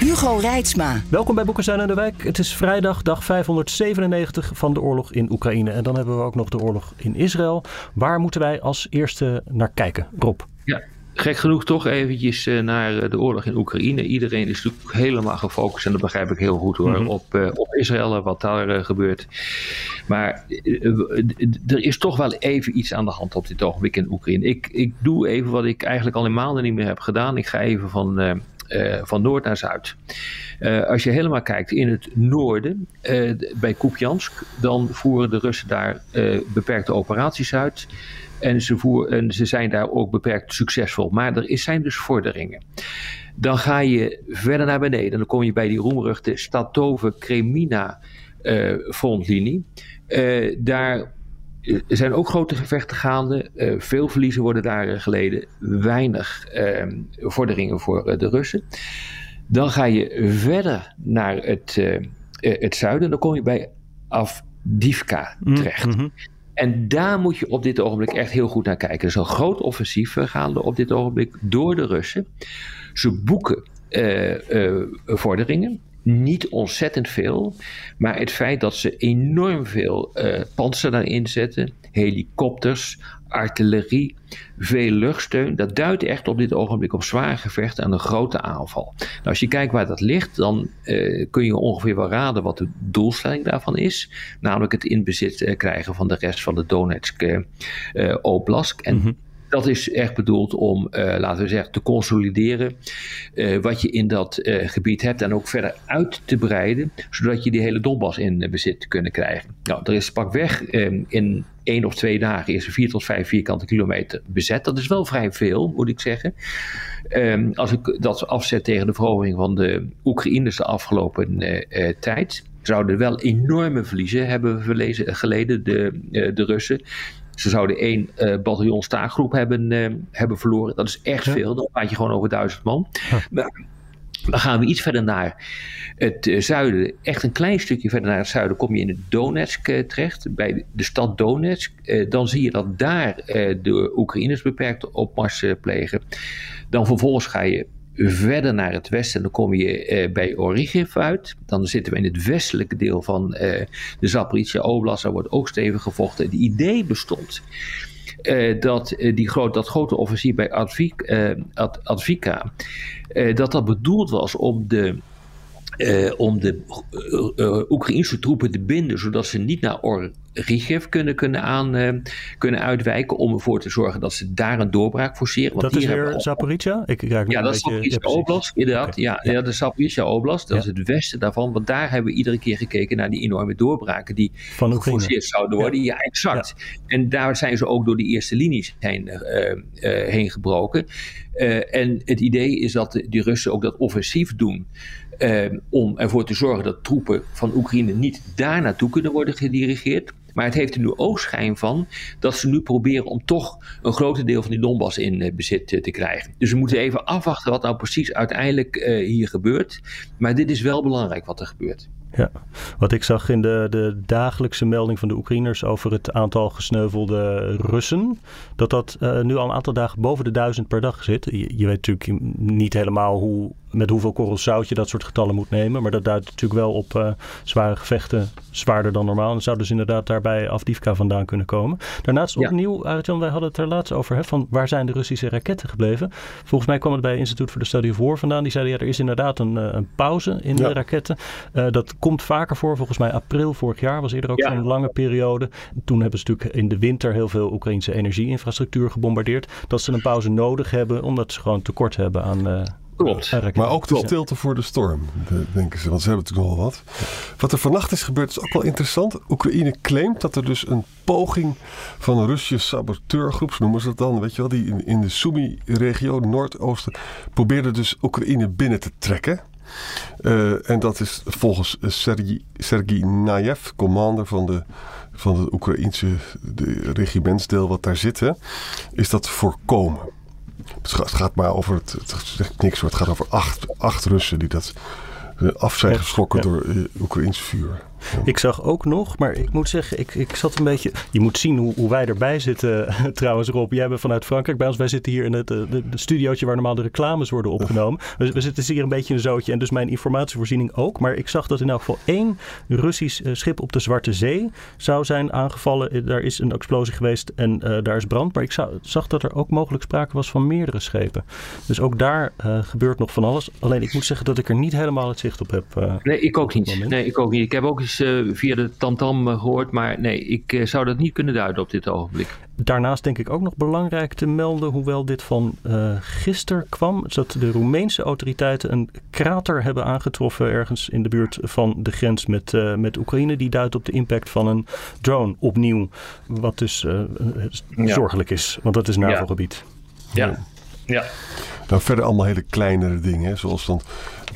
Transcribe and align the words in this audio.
Hugo 0.00 0.36
Reitsma. 0.36 1.00
Welkom 1.10 1.34
bij 1.34 1.44
Boekenstein 1.44 1.80
en 1.80 1.86
de 1.86 1.94
Wijk. 1.94 2.22
Het 2.24 2.38
is 2.38 2.54
vrijdag, 2.54 3.02
dag 3.02 3.24
597 3.24 4.50
van 4.54 4.74
de 4.74 4.80
oorlog 4.80 5.12
in 5.12 5.32
Oekraïne. 5.32 5.70
En 5.70 5.82
dan 5.82 5.96
hebben 5.96 6.16
we 6.16 6.22
ook 6.22 6.34
nog 6.34 6.48
de 6.48 6.58
oorlog 6.58 6.92
in 6.96 7.14
Israël. 7.14 7.62
Waar 7.92 8.18
moeten 8.20 8.40
wij 8.40 8.60
als 8.60 8.86
eerste 8.90 9.42
naar 9.50 9.70
kijken? 9.74 10.06
Rob. 10.18 10.40
Ja, 10.64 10.82
gek 11.14 11.36
genoeg 11.36 11.64
toch 11.64 11.86
eventjes 11.86 12.46
eh, 12.46 12.60
naar 12.60 12.98
eh, 12.98 13.10
de 13.10 13.18
oorlog 13.18 13.44
in 13.44 13.56
Oekraïne. 13.56 14.02
Iedereen 14.02 14.48
is 14.48 14.64
natuurlijk 14.64 14.94
helemaal 14.96 15.36
gefocust, 15.36 15.86
en 15.86 15.92
dat 15.92 16.00
begrijp 16.00 16.30
ik 16.30 16.38
heel 16.38 16.58
goed 16.58 16.76
hoor, 16.76 16.90
Mhm. 16.90 17.06
op, 17.06 17.34
eh, 17.34 17.48
op 17.54 17.74
Israël 17.74 18.16
en 18.16 18.22
wat 18.22 18.40
daar 18.40 18.84
gebeurt. 18.84 19.26
Maar 20.06 20.44
er 21.66 21.82
is 21.84 21.98
toch 21.98 22.16
wel 22.16 22.32
even 22.32 22.78
iets 22.78 22.94
aan 22.94 23.04
de 23.04 23.10
hand 23.10 23.34
op 23.34 23.46
dit 23.46 23.62
ogenblik 23.62 23.96
in 23.96 24.12
Oekraïne. 24.12 24.44
Ik, 24.44 24.68
ik 24.72 24.92
doe 24.98 25.28
even 25.28 25.50
wat 25.50 25.64
ik 25.64 25.82
eigenlijk 25.82 26.16
al 26.16 26.24
in 26.26 26.34
maanden 26.34 26.62
niet 26.62 26.74
meer 26.74 26.86
heb 26.86 27.00
gedaan. 27.00 27.36
Ik 27.36 27.46
ga 27.46 27.60
even 27.60 27.90
van, 27.90 28.40
eh, 28.68 29.00
van 29.02 29.22
noord 29.22 29.44
naar 29.44 29.56
zuid. 29.56 29.96
Eh, 30.58 30.84
als 30.84 31.02
je 31.02 31.10
helemaal 31.10 31.42
kijkt 31.42 31.70
in 31.70 31.88
het 31.88 32.08
noorden, 32.14 32.88
eh, 33.00 33.32
bij 33.60 33.74
Kupiansk, 33.74 34.42
dan 34.60 34.88
voeren 34.88 35.30
de 35.30 35.38
Russen 35.38 35.68
daar 35.68 36.02
beperkte 36.54 36.94
operaties 36.94 37.54
uit. 37.54 37.86
En 38.40 38.62
ze, 38.62 38.76
voer, 38.76 39.08
en 39.08 39.32
ze 39.32 39.44
zijn 39.44 39.70
daar 39.70 39.90
ook 39.90 40.10
beperkt 40.10 40.52
succesvol. 40.52 41.08
Maar 41.08 41.36
er 41.36 41.48
is, 41.48 41.62
zijn 41.62 41.82
dus 41.82 41.96
vorderingen. 41.96 42.64
Dan 43.34 43.58
ga 43.58 43.78
je 43.78 44.22
verder 44.28 44.66
naar 44.66 44.80
beneden. 44.80 45.18
Dan 45.18 45.26
kom 45.26 45.42
je 45.42 45.52
bij 45.52 45.68
die 45.68 45.78
roemruchte 45.78 46.36
Statove-Kremina 46.36 48.00
eh, 48.42 48.74
frontlinie. 48.90 49.64
Daar 50.58 51.12
eh, 51.68 51.80
zijn 51.88 52.12
ook 52.12 52.28
grote 52.28 52.54
gevechten 52.54 52.96
gaande. 52.96 53.50
Eh, 53.54 53.74
veel 53.78 54.08
verliezen 54.08 54.42
worden 54.42 54.62
daar 54.62 54.88
eh, 54.88 55.00
geleden. 55.00 55.46
Weinig 55.58 56.44
eh, 56.44 56.86
vorderingen 57.16 57.80
voor 57.80 58.06
eh, 58.06 58.18
de 58.18 58.28
Russen. 58.28 58.62
Dan 59.46 59.70
ga 59.70 59.84
je 59.84 60.26
verder 60.28 60.94
naar 60.96 61.36
het, 61.36 61.78
het 62.40 62.76
zuiden. 62.76 63.10
Dan 63.10 63.18
kom 63.18 63.34
je 63.34 63.42
bij 63.42 63.68
Avdivka 64.08 65.36
terecht. 65.54 65.86
Mhm. 65.86 66.08
En 66.54 66.88
daar 66.88 67.18
moet 67.18 67.36
je 67.36 67.50
op 67.50 67.62
dit 67.62 67.80
ogenblik 67.80 68.12
echt 68.12 68.30
heel 68.30 68.48
goed 68.48 68.64
naar 68.64 68.76
kijken. 68.76 68.98
Er 68.98 69.06
is 69.06 69.14
een 69.14 69.24
groot 69.24 69.60
offensief 69.60 70.16
gaande 70.18 70.62
op 70.62 70.76
dit 70.76 70.92
ogenblik 70.92 71.36
door 71.40 71.76
de 71.76 71.86
Russen. 71.86 72.26
Ze 72.92 73.22
boeken 73.24 73.62
vorderingen. 75.04 75.80
Niet 76.10 76.48
ontzettend 76.48 77.08
veel. 77.08 77.54
Maar 77.98 78.18
het 78.18 78.30
feit 78.30 78.60
dat 78.60 78.74
ze 78.74 78.96
enorm 78.96 79.66
veel 79.66 80.10
eh 80.14 80.42
panzer 80.54 80.90
daarin 80.90 81.26
zetten. 81.26 81.72
Helikopters, 81.92 82.98
artillerie, 83.28 84.14
veel 84.58 84.90
luchtsteun. 84.90 85.56
Dat 85.56 85.76
duidt 85.76 86.02
echt 86.02 86.28
op 86.28 86.38
dit 86.38 86.54
ogenblik 86.54 86.92
op 86.92 87.02
zware 87.02 87.36
gevechten 87.36 87.84
en 87.84 87.92
een 87.92 87.98
grote 87.98 88.40
aanval. 88.40 88.94
Nou, 88.98 89.24
als 89.24 89.40
je 89.40 89.48
kijkt 89.48 89.72
waar 89.72 89.86
dat 89.86 90.00
ligt, 90.00 90.36
dan 90.36 90.70
eh, 90.82 91.26
kun 91.30 91.44
je 91.44 91.56
ongeveer 91.56 91.96
wel 91.96 92.10
raden 92.10 92.42
wat 92.42 92.58
de 92.58 92.68
doelstelling 92.78 93.44
daarvan 93.44 93.76
is. 93.76 94.10
Namelijk 94.40 94.72
het 94.72 94.84
inbezit 94.84 95.42
eh, 95.42 95.56
krijgen 95.56 95.94
van 95.94 96.08
de 96.08 96.16
rest 96.18 96.42
van 96.42 96.54
de 96.54 96.66
Donetsk 96.66 97.44
Oblast. 98.22 98.80
En 98.80 99.16
dat 99.48 99.66
is 99.66 99.90
echt 99.90 100.14
bedoeld 100.14 100.54
om, 100.54 100.88
eh, 100.90 101.18
laten 101.18 101.42
we 101.42 101.48
zeggen, 101.48 101.72
te 101.72 101.82
consolideren 101.82 102.76
eh, 103.34 103.58
wat 103.58 103.80
je 103.80 103.90
in 103.90 104.08
dat 104.08 104.38
eh, 104.38 104.68
gebied 104.68 105.02
hebt 105.02 105.22
en 105.22 105.34
ook 105.34 105.48
verder 105.48 105.74
uit 105.86 106.20
te 106.24 106.36
breiden, 106.36 106.92
zodat 107.10 107.44
je 107.44 107.50
die 107.50 107.60
hele 107.60 107.80
Donbass 107.80 108.18
in 108.18 108.46
bezit 108.50 108.88
kunnen 108.88 109.12
krijgen. 109.12 109.50
Nou, 109.62 109.80
er 109.84 109.94
is 109.94 110.12
pakweg 110.12 110.64
eh, 110.64 110.92
in 111.08 111.44
één 111.62 111.84
of 111.84 111.94
twee 111.94 112.18
dagen 112.18 112.54
is 112.54 112.66
er 112.66 112.72
vier 112.72 112.88
tot 112.88 113.04
vijf 113.04 113.28
vierkante 113.28 113.64
kilometer 113.64 114.22
bezet. 114.26 114.64
Dat 114.64 114.78
is 114.78 114.86
wel 114.86 115.04
vrij 115.04 115.32
veel, 115.32 115.72
moet 115.76 115.88
ik 115.88 116.00
zeggen. 116.00 116.34
Ehm, 117.08 117.50
als 117.54 117.72
ik 117.72 117.96
dat 118.00 118.26
afzet 118.26 118.64
tegen 118.64 118.86
de 118.86 118.94
verovering 118.94 119.36
van 119.36 119.54
de 119.54 119.88
Oekraïners 120.04 120.56
de 120.56 120.64
afgelopen 120.64 121.38
tijd, 122.00 122.44
zouden 122.62 122.98
wel 122.98 123.20
enorme 123.20 123.84
verliezen 123.84 124.26
hebben 124.26 124.62
verlezen, 124.62 125.14
geleden, 125.14 125.64
de, 125.64 126.00
de 126.10 126.44
Russen. 126.44 126.80
Ze 127.38 127.48
zouden 127.48 127.76
één 127.76 128.08
eh 128.14 128.36
bataljon 128.42 128.82
staakgroep 128.82 129.32
hebben, 129.32 129.72
eh, 129.72 129.94
hebben 130.10 130.38
verloren. 130.38 130.76
Dat 130.76 130.88
is 130.88 131.00
echt 131.02 131.24
Ja. 131.24 131.32
veel. 131.32 131.54
Dan 131.54 131.68
praat 131.72 131.90
je 131.90 131.96
gewoon 131.96 132.10
over 132.10 132.28
duizend 132.28 132.62
man. 132.64 132.86
Maar 133.30 133.60
dan 134.30 134.40
gaan 134.40 134.60
we 134.60 134.66
iets 134.66 134.80
verder 134.82 135.02
naar 135.02 135.46
het 135.96 136.26
eh, 136.26 136.40
zuiden. 136.40 136.92
Echt 137.02 137.22
een 137.22 137.32
klein 137.32 137.60
stukje 137.60 137.90
verder 137.90 138.08
naar 138.08 138.18
het 138.18 138.26
zuiden 138.28 138.56
kom 138.56 138.74
je 138.74 138.80
in 138.80 138.88
het 138.88 138.98
Donetsk 139.08 139.64
terecht. 139.64 140.34
Bij 140.34 140.64
de 140.72 140.82
stad 140.82 141.18
Donetsk. 141.18 141.72
Dan 142.08 142.28
zie 142.28 142.42
je 142.42 142.50
dat 142.50 142.78
daar 142.78 143.14
de 143.62 143.92
Oekraïners 143.96 144.42
beperkte 144.42 144.92
opmars 144.92 145.44
plegen. 145.60 146.02
Dan 146.70 146.86
vervolgens 146.86 147.26
ga 147.26 147.40
je 147.40 147.66
verder 147.98 148.54
naar 148.54 148.72
het 148.72 148.88
westen. 148.88 149.16
En 149.16 149.22
dan 149.22 149.30
kom 149.30 149.54
je 149.54 149.86
eh, 149.86 150.12
bij 150.12 150.36
Origiv 150.36 150.96
uit. 150.96 151.36
Dan 151.46 151.66
zitten 151.66 151.92
we 151.92 151.98
in 151.98 152.04
het 152.04 152.24
westelijke 152.24 152.76
deel 152.76 153.02
van 153.02 153.34
eh, 153.34 153.66
de 154.00 154.06
Zaporizhia 154.06 154.60
Oblast. 154.60 155.02
Daar 155.02 155.12
wordt 155.12 155.30
ook 155.30 155.48
stevig 155.48 155.82
gevochten. 155.82 156.24
Het 156.24 156.34
idee 156.34 156.84
bestond 156.84 157.42
eh, 158.22 158.60
dat 158.60 158.94
die 158.98 159.30
dat 159.32 159.68
grote 159.68 159.96
offensief 159.96 160.34
bij 160.34 160.50
Advik, 160.52 161.12
Ad- 161.54 161.84
Advika, 161.84 162.52
dat 163.34 163.52
dat 163.52 163.64
bedoeld 163.64 164.10
was 164.10 164.34
om 164.34 164.64
de, 164.68 164.98
om 166.16 166.40
de 166.40 166.60
Oekraïnse 167.68 168.18
troepen 168.18 168.50
te 168.50 168.60
binden, 168.60 168.98
zodat 168.98 169.26
ze 169.26 169.38
niet 169.38 169.60
naar 169.60 169.80
Origiv 170.38 170.84
kunnen, 170.88 171.14
kunnen, 171.14 171.42
aan, 171.42 171.74
eh, 171.76 171.92
kunnen 172.38 172.60
uitwijken, 172.60 173.16
om 173.16 173.32
ervoor 173.32 173.60
te 173.60 173.70
zorgen 173.70 174.00
dat 174.00 174.12
ze 174.12 174.34
daar 174.34 174.60
een 174.60 174.70
doorbraak 174.70 175.16
forceren. 175.16 175.50
Want 175.50 175.62
Dat 175.62 175.72
is 175.76 175.86
die 175.86 175.94
weer 175.96 176.12
al- 176.12 176.20
Zaporizhia? 176.20 176.82
Ik 176.86 177.02
raak 177.02 177.30
ja, 177.30 177.42
dat 177.42 177.54
is 177.54 177.60
Zaporizhia 177.60 177.98
precies. 177.98 178.18
Oblast, 178.18 178.52
inderdaad. 178.56 178.96
Ja, 178.96 179.20
ja, 179.22 179.42
de 179.42 179.52
Zaporizhia 179.52 180.04
Oblast, 180.04 180.48
dat 180.48 180.64
Ja. 180.64 180.70
is 180.72 180.78
het 180.78 180.88
westen 180.88 181.18
daarvan. 181.18 181.52
Want 181.52 181.66
daar 181.66 181.90
hebben 181.90 182.12
we 182.12 182.18
iedere 182.18 182.38
keer 182.38 182.56
gekeken 182.56 182.96
naar 182.96 183.10
die 183.10 183.20
enorme 183.20 183.54
doorbraken 183.54 184.14
die 184.14 184.30
Van 184.34 184.72
geforceerd 184.82 185.24
zouden 185.24 185.58
worden. 185.58 185.82
Ja, 185.82 185.96
exact. 185.96 186.54
En 186.86 187.08
daar 187.08 187.36
zijn 187.36 187.56
ze 187.56 187.66
ook 187.66 187.84
door 187.84 187.96
de 187.96 188.04
eerste 188.04 188.36
linies 188.36 188.76
heen, 188.78 189.08
eh, 189.08 189.50
eh, 189.50 190.08
heen 190.12 190.30
gebroken. 190.30 190.86
En 191.70 192.00
het 192.04 192.20
idee 192.20 192.58
is 192.58 192.72
dat 192.72 192.92
de, 192.92 193.06
die 193.08 193.22
Russen 193.22 193.52
ook 193.52 193.62
dat 193.62 193.76
offensief 193.76 194.36
doen. 194.36 194.66
om 195.70 195.98
ervoor 195.98 196.24
te 196.24 196.34
zorgen 196.34 196.64
dat 196.64 196.84
troepen 196.84 197.22
van 197.32 197.52
Oekraïne 197.54 197.92
niet 197.92 198.22
daar 198.36 198.62
naartoe 198.62 198.90
kunnen 198.90 199.12
worden 199.12 199.34
gedirigeerd. 199.34 200.12
Maar 200.34 200.44
het 200.44 200.54
heeft 200.54 200.74
er 200.74 200.80
nu 200.80 200.92
ook 200.96 201.20
schijn 201.20 201.56
van 201.56 201.86
dat 202.18 202.36
ze 202.36 202.48
nu 202.48 202.60
proberen 202.60 203.06
om 203.06 203.24
toch 203.24 203.58
een 203.82 203.92
groot 203.92 204.26
deel 204.26 204.42
van 204.42 204.50
die 204.50 204.60
Donbass 204.60 204.98
in 204.98 205.22
eh, 205.22 205.34
bezit 205.34 205.72
eh, 205.72 205.80
te 205.80 205.90
krijgen. 205.90 206.34
Dus 206.38 206.52
we 206.52 206.58
moeten 206.58 206.78
even 206.78 207.04
afwachten 207.04 207.52
wat 207.52 207.62
nou 207.62 207.76
precies 207.76 208.12
uiteindelijk 208.12 208.76
eh, 208.76 209.06
hier 209.06 209.28
gebeurt. 209.28 209.80
Maar 210.18 210.34
dit 210.34 210.50
is 210.50 210.60
wel 210.60 210.82
belangrijk 210.82 211.26
wat 211.26 211.40
er 211.40 211.46
gebeurt. 211.46 211.88
Ja, 212.12 212.30
wat 212.78 212.92
ik 212.92 213.04
zag 213.04 213.28
in 213.28 213.40
de, 213.40 213.66
de 213.70 214.00
dagelijkse 214.06 214.64
melding 214.64 214.98
van 214.98 215.08
de 215.08 215.14
Oekraïners 215.14 215.64
over 215.64 215.92
het 215.92 216.12
aantal 216.12 216.50
gesneuvelde 216.50 217.56
Russen, 217.56 218.18
dat 218.56 218.70
dat 218.70 218.96
nu 219.22 219.36
al 219.36 219.44
een 219.44 219.54
aantal 219.54 219.72
dagen 219.72 220.00
boven 220.00 220.24
de 220.24 220.30
duizend 220.30 220.68
per 220.68 220.80
dag 220.80 221.04
zit. 221.04 221.24
Je 221.30 221.66
weet 221.66 221.86
natuurlijk 221.86 222.20
niet 222.36 222.72
helemaal 222.72 223.18
hoe, 223.18 223.52
met 223.70 223.90
hoeveel 223.90 224.12
korrels 224.12 224.42
zout 224.42 224.68
je 224.68 224.74
dat 224.74 224.88
soort 224.88 225.04
getallen 225.04 225.34
moet 225.34 225.50
nemen, 225.50 225.82
maar 225.82 225.90
dat 225.90 226.04
duidt 226.04 226.24
natuurlijk 226.24 226.60
wel 226.60 226.72
op 226.72 226.94
eh, 226.94 227.10
zware 227.42 227.76
gevechten, 227.76 228.28
zwaarder 228.50 228.92
dan 228.92 229.06
normaal. 229.06 229.28
En 229.28 229.34
dat 229.34 229.42
zou 229.42 229.58
dus 229.58 229.70
inderdaad 229.70 230.06
daarbij 230.06 230.48
Afdivka 230.48 230.94
vandaan 230.94 231.24
kunnen 231.24 231.46
komen. 231.46 231.78
Daarnaast 232.02 232.34
Ja. 232.38 232.46
opnieuw, 232.48 232.84
Arjan, 232.86 233.18
wij 233.18 233.28
hadden 233.28 233.48
het 233.48 233.58
er 233.58 233.66
laatst 233.66 233.92
over, 233.92 234.16
hè, 234.16 234.24
van 234.24 234.46
waar 234.50 234.68
zijn 234.68 234.86
de 234.86 234.92
Russische 234.92 235.28
raketten 235.28 235.68
gebleven? 235.68 236.10
Volgens 236.44 236.70
mij 236.70 236.78
kwam 236.78 236.92
het 236.92 237.02
bij 237.02 237.16
Instituut 237.16 237.50
voor 237.50 237.60
de 237.60 237.66
Study 237.66 237.88
of 237.90 237.96
War 237.96 238.18
vandaan. 238.18 238.42
Die 238.42 238.52
zeiden, 238.52 238.72
ja, 238.72 238.78
er 238.78 238.86
is 238.86 238.98
inderdaad 238.98 239.38
een, 239.38 239.56
eh, 239.58 239.68
een 239.72 239.88
pauze 239.96 240.38
in 240.42 240.56
Ja. 240.56 240.68
de 240.68 240.72
raketten. 240.74 241.16
Eh, 241.52 241.66
dat 241.70 241.98
komt 241.98 242.22
vaker 242.22 242.56
voor. 242.56 242.76
Volgens 242.76 242.98
mij 242.98 243.12
april 243.12 243.54
vorig 243.54 243.80
jaar 243.80 244.00
was 244.00 244.12
eerder 244.12 244.30
ook 244.30 244.38
Ja. 244.38 244.54
zo'n 244.54 244.62
lange 244.64 244.88
periode. 244.88 245.48
Toen 245.84 246.00
hebben 246.00 246.18
ze 246.18 246.24
natuurlijk 246.28 246.56
in 246.56 246.68
de 246.68 246.78
winter 246.78 247.12
heel 247.12 247.28
veel 247.28 247.52
Oekraïnse 247.52 247.94
energieinfrastructuur 247.94 248.90
gebombardeerd. 248.90 249.48
Dat 249.68 249.80
ze 249.80 249.92
een 249.92 250.02
pauze 250.02 250.30
nodig 250.30 250.70
hebben 250.70 251.02
omdat 251.02 251.32
ze 251.32 251.40
gewoon 251.40 251.62
tekort 251.62 251.96
hebben 251.96 252.22
aan, 252.22 252.64
Klopt. 252.98 253.56
Maar 253.56 253.68
ook 253.68 253.86
de 253.86 253.96
stilte 253.96 254.34
voor 254.34 254.54
de 254.54 254.62
storm, 254.62 255.00
denken 255.52 255.78
ze. 255.78 255.88
Want 255.88 256.02
ze 256.02 256.08
hebben 256.08 256.26
natuurlijk 256.26 256.48
nog 256.48 256.56
wel 256.56 256.64
wat. 256.64 256.82
Wat 257.36 257.52
er 257.52 257.58
vannacht 257.58 257.92
is 257.92 258.02
gebeurd 258.02 258.30
is 258.30 258.40
ook 258.40 258.52
wel 258.52 258.62
interessant. 258.62 259.18
Oekraïne 259.28 259.74
claimt 259.82 260.20
dat 260.20 260.36
er 260.36 260.44
dus 260.44 260.68
een 260.68 260.84
poging 261.04 261.54
van 261.98 262.18
een 262.18 262.26
Russische 262.26 262.58
saboteurgroep, 262.58 263.52
zo 263.52 263.56
noemen 263.64 263.80
ze 263.80 263.86
dat 263.86 263.98
dan, 263.98 264.20
weet 264.20 264.34
je 264.34 264.40
wel, 264.40 264.50
die 264.50 264.66
in, 264.66 264.86
in 264.86 265.00
de 265.00 265.08
Sumy-regio, 265.08 266.18
Noordoosten, 266.18 266.94
probeerde 267.34 267.70
dus 267.70 267.96
Oekraïne 268.02 268.48
binnen 268.48 268.80
te 268.80 268.90
trekken. 268.98 269.40
Uh, 270.20 270.70
en 270.70 270.80
dat 270.80 271.00
is 271.00 271.22
volgens 271.24 271.76
Sergei, 271.80 272.44
Sergei 272.56 273.04
Naev, 273.04 273.68
commander 273.76 274.26
van 274.26 274.46
de, 274.46 274.62
van 275.12 275.40
het 275.40 275.52
Oekraïense 275.52 276.06
de 276.40 276.92
regimentsdeel 276.92 277.68
wat 277.68 277.82
daar 277.82 277.96
zit, 277.96 278.20
hè, 278.20 278.30
is 278.92 279.08
dat 279.08 279.28
voorkomen. 279.28 280.00
Het 280.82 281.10
gaat 281.10 281.34
maar 281.34 281.54
over, 281.54 281.74
het, 281.74 281.92
het 281.92 282.22
zegt 282.24 282.62
niks 282.62 282.80
het 282.80 282.94
gaat 282.94 283.08
over 283.08 283.26
acht, 283.28 283.78
acht 283.78 284.04
Russen 284.04 284.38
die 284.38 284.48
dat 284.48 284.72
eh, 285.36 285.48
af 285.48 285.76
zijn 285.76 285.98
geschrokken 285.98 286.40
door 286.40 286.64
uh, 286.64 286.84
Oekraïns 287.00 287.40
vuur. 287.40 287.82
Ik 288.24 288.38
zag 288.38 288.62
ook 288.62 288.84
nog, 288.84 289.18
maar 289.18 289.32
ik 289.32 289.52
moet 289.52 289.68
zeggen, 289.68 289.98
ik, 289.98 290.14
ik 290.14 290.36
zat 290.36 290.58
een 290.58 290.64
beetje. 290.64 290.92
Je 291.10 291.20
moet 291.20 291.38
zien 291.38 291.58
hoe, 291.58 291.74
hoe 291.74 291.90
wij 291.90 292.06
erbij 292.06 292.38
zitten, 292.38 292.94
trouwens, 293.14 293.48
Rob. 293.48 293.72
Jij 293.72 293.88
bent 293.88 294.00
vanuit 294.00 294.24
Frankrijk 294.24 294.58
bij 294.58 294.66
ons. 294.66 294.76
Wij 294.76 294.88
zitten 294.88 295.12
hier 295.12 295.24
in 295.24 295.32
het 295.32 295.48
de, 295.48 295.88
de 295.90 295.98
studiootje 295.98 296.46
waar 296.46 296.54
normaal 296.54 296.74
de 296.74 296.82
reclames 296.82 297.30
worden 297.30 297.52
opgenomen. 297.52 298.00
We, 298.18 298.32
we 298.32 298.40
zitten 298.40 298.64
hier 298.74 298.82
een 298.82 298.88
beetje 298.88 299.08
in 299.08 299.14
een 299.14 299.20
zootje 299.20 299.52
en 299.52 299.58
dus 299.58 299.70
mijn 299.70 299.88
informatievoorziening 299.88 300.72
ook. 300.74 301.00
Maar 301.00 301.14
ik 301.14 301.28
zag 301.28 301.46
dat 301.46 301.60
in 301.60 301.70
elk 301.70 301.78
geval 301.78 301.98
één 302.04 302.38
Russisch 302.68 303.20
uh, 303.20 303.34
schip 303.34 303.60
op 303.60 303.72
de 303.72 303.78
Zwarte 303.78 304.12
Zee 304.12 304.50
zou 304.76 305.04
zijn 305.04 305.32
aangevallen. 305.32 306.06
Daar 306.06 306.20
is 306.20 306.38
een 306.38 306.52
explosie 306.52 306.94
geweest 306.94 307.32
en 307.34 307.60
uh, 307.64 307.78
daar 307.82 307.96
is 307.96 308.04
brand. 308.04 308.34
Maar 308.34 308.42
ik 308.42 308.52
zou, 308.52 308.78
zag 308.82 309.06
dat 309.06 309.22
er 309.22 309.34
ook 309.34 309.50
mogelijk 309.50 309.82
sprake 309.82 310.12
was 310.12 310.30
van 310.30 310.46
meerdere 310.46 310.80
schepen. 310.80 311.24
Dus 311.66 311.80
ook 311.80 311.98
daar 311.98 312.32
uh, 312.46 312.58
gebeurt 312.62 312.98
nog 312.98 313.12
van 313.12 313.24
alles. 313.24 313.50
Alleen 313.58 313.82
ik 313.82 313.92
moet 313.94 314.04
zeggen 314.04 314.26
dat 314.26 314.38
ik 314.38 314.48
er 314.48 314.54
niet 314.54 314.72
helemaal 314.72 315.08
het 315.08 315.18
zicht 315.18 315.40
op 315.40 315.50
heb. 315.50 315.64
nee, 316.02 316.20
ik 316.20 316.38
ook 316.38 316.54
niet. 316.54 316.88
Nee, 316.88 317.06
ik 317.06 317.18
ook 317.18 317.30
niet. 317.30 317.42
Ik 317.42 317.52
heb 317.52 317.62
ook 317.62 317.80
eens 317.88 318.38
via 318.38 318.54
de 318.54 318.70
tamtam 318.76 319.26
gehoord. 319.26 319.70
Maar 319.70 320.00
nee, 320.00 320.20
ik 320.20 320.60
zou 320.64 320.84
dat 320.84 320.98
niet 320.98 321.12
kunnen 321.12 321.34
duiden 321.34 321.62
op 321.62 321.70
dit 321.70 321.88
ogenblik. 321.88 322.36
Daarnaast 322.54 323.04
denk 323.04 323.18
ik 323.18 323.30
ook 323.30 323.40
nog 323.40 323.56
belangrijk 323.56 324.14
te 324.14 324.26
melden, 324.26 324.70
hoewel 324.70 325.04
dit 325.04 325.22
van 325.22 325.54
uh, 325.66 325.96
gisteren 326.00 326.66
kwam, 326.68 327.04
dat 327.08 327.36
de 327.38 327.50
Roemeense 327.50 328.02
autoriteiten 328.02 328.72
een 328.72 328.90
krater 329.10 329.62
hebben 329.62 329.84
aangetroffen 329.84 330.50
ergens 330.50 330.88
in 330.88 331.02
de 331.02 331.08
buurt 331.08 331.38
van 331.42 331.74
de 331.78 331.90
grens 331.90 332.26
met, 332.26 332.52
uh, 332.52 332.74
met 332.74 332.96
Oekraïne. 332.96 333.36
Die 333.36 333.50
duidt 333.50 333.74
op 333.74 333.84
de 333.84 333.92
impact 333.92 334.30
van 334.30 334.46
een 334.46 334.66
drone 335.00 335.34
opnieuw, 335.38 335.88
wat 336.26 336.58
dus 336.58 336.84
uh, 336.84 337.00
ja. 337.76 337.94
zorgelijk 337.94 338.30
is, 338.30 338.58
want 338.62 338.74
dat 338.74 338.88
is 338.88 338.96
NAVO-gebied. 338.96 339.64
Ja. 340.12 340.26
ja. 340.26 340.38
ja. 340.86 341.04
Nou, 341.68 341.82
verder 341.82 342.04
allemaal 342.04 342.26
hele 342.26 342.42
kleinere 342.42 343.00
dingen, 343.00 343.38
zoals 343.38 343.66
dan 343.66 343.80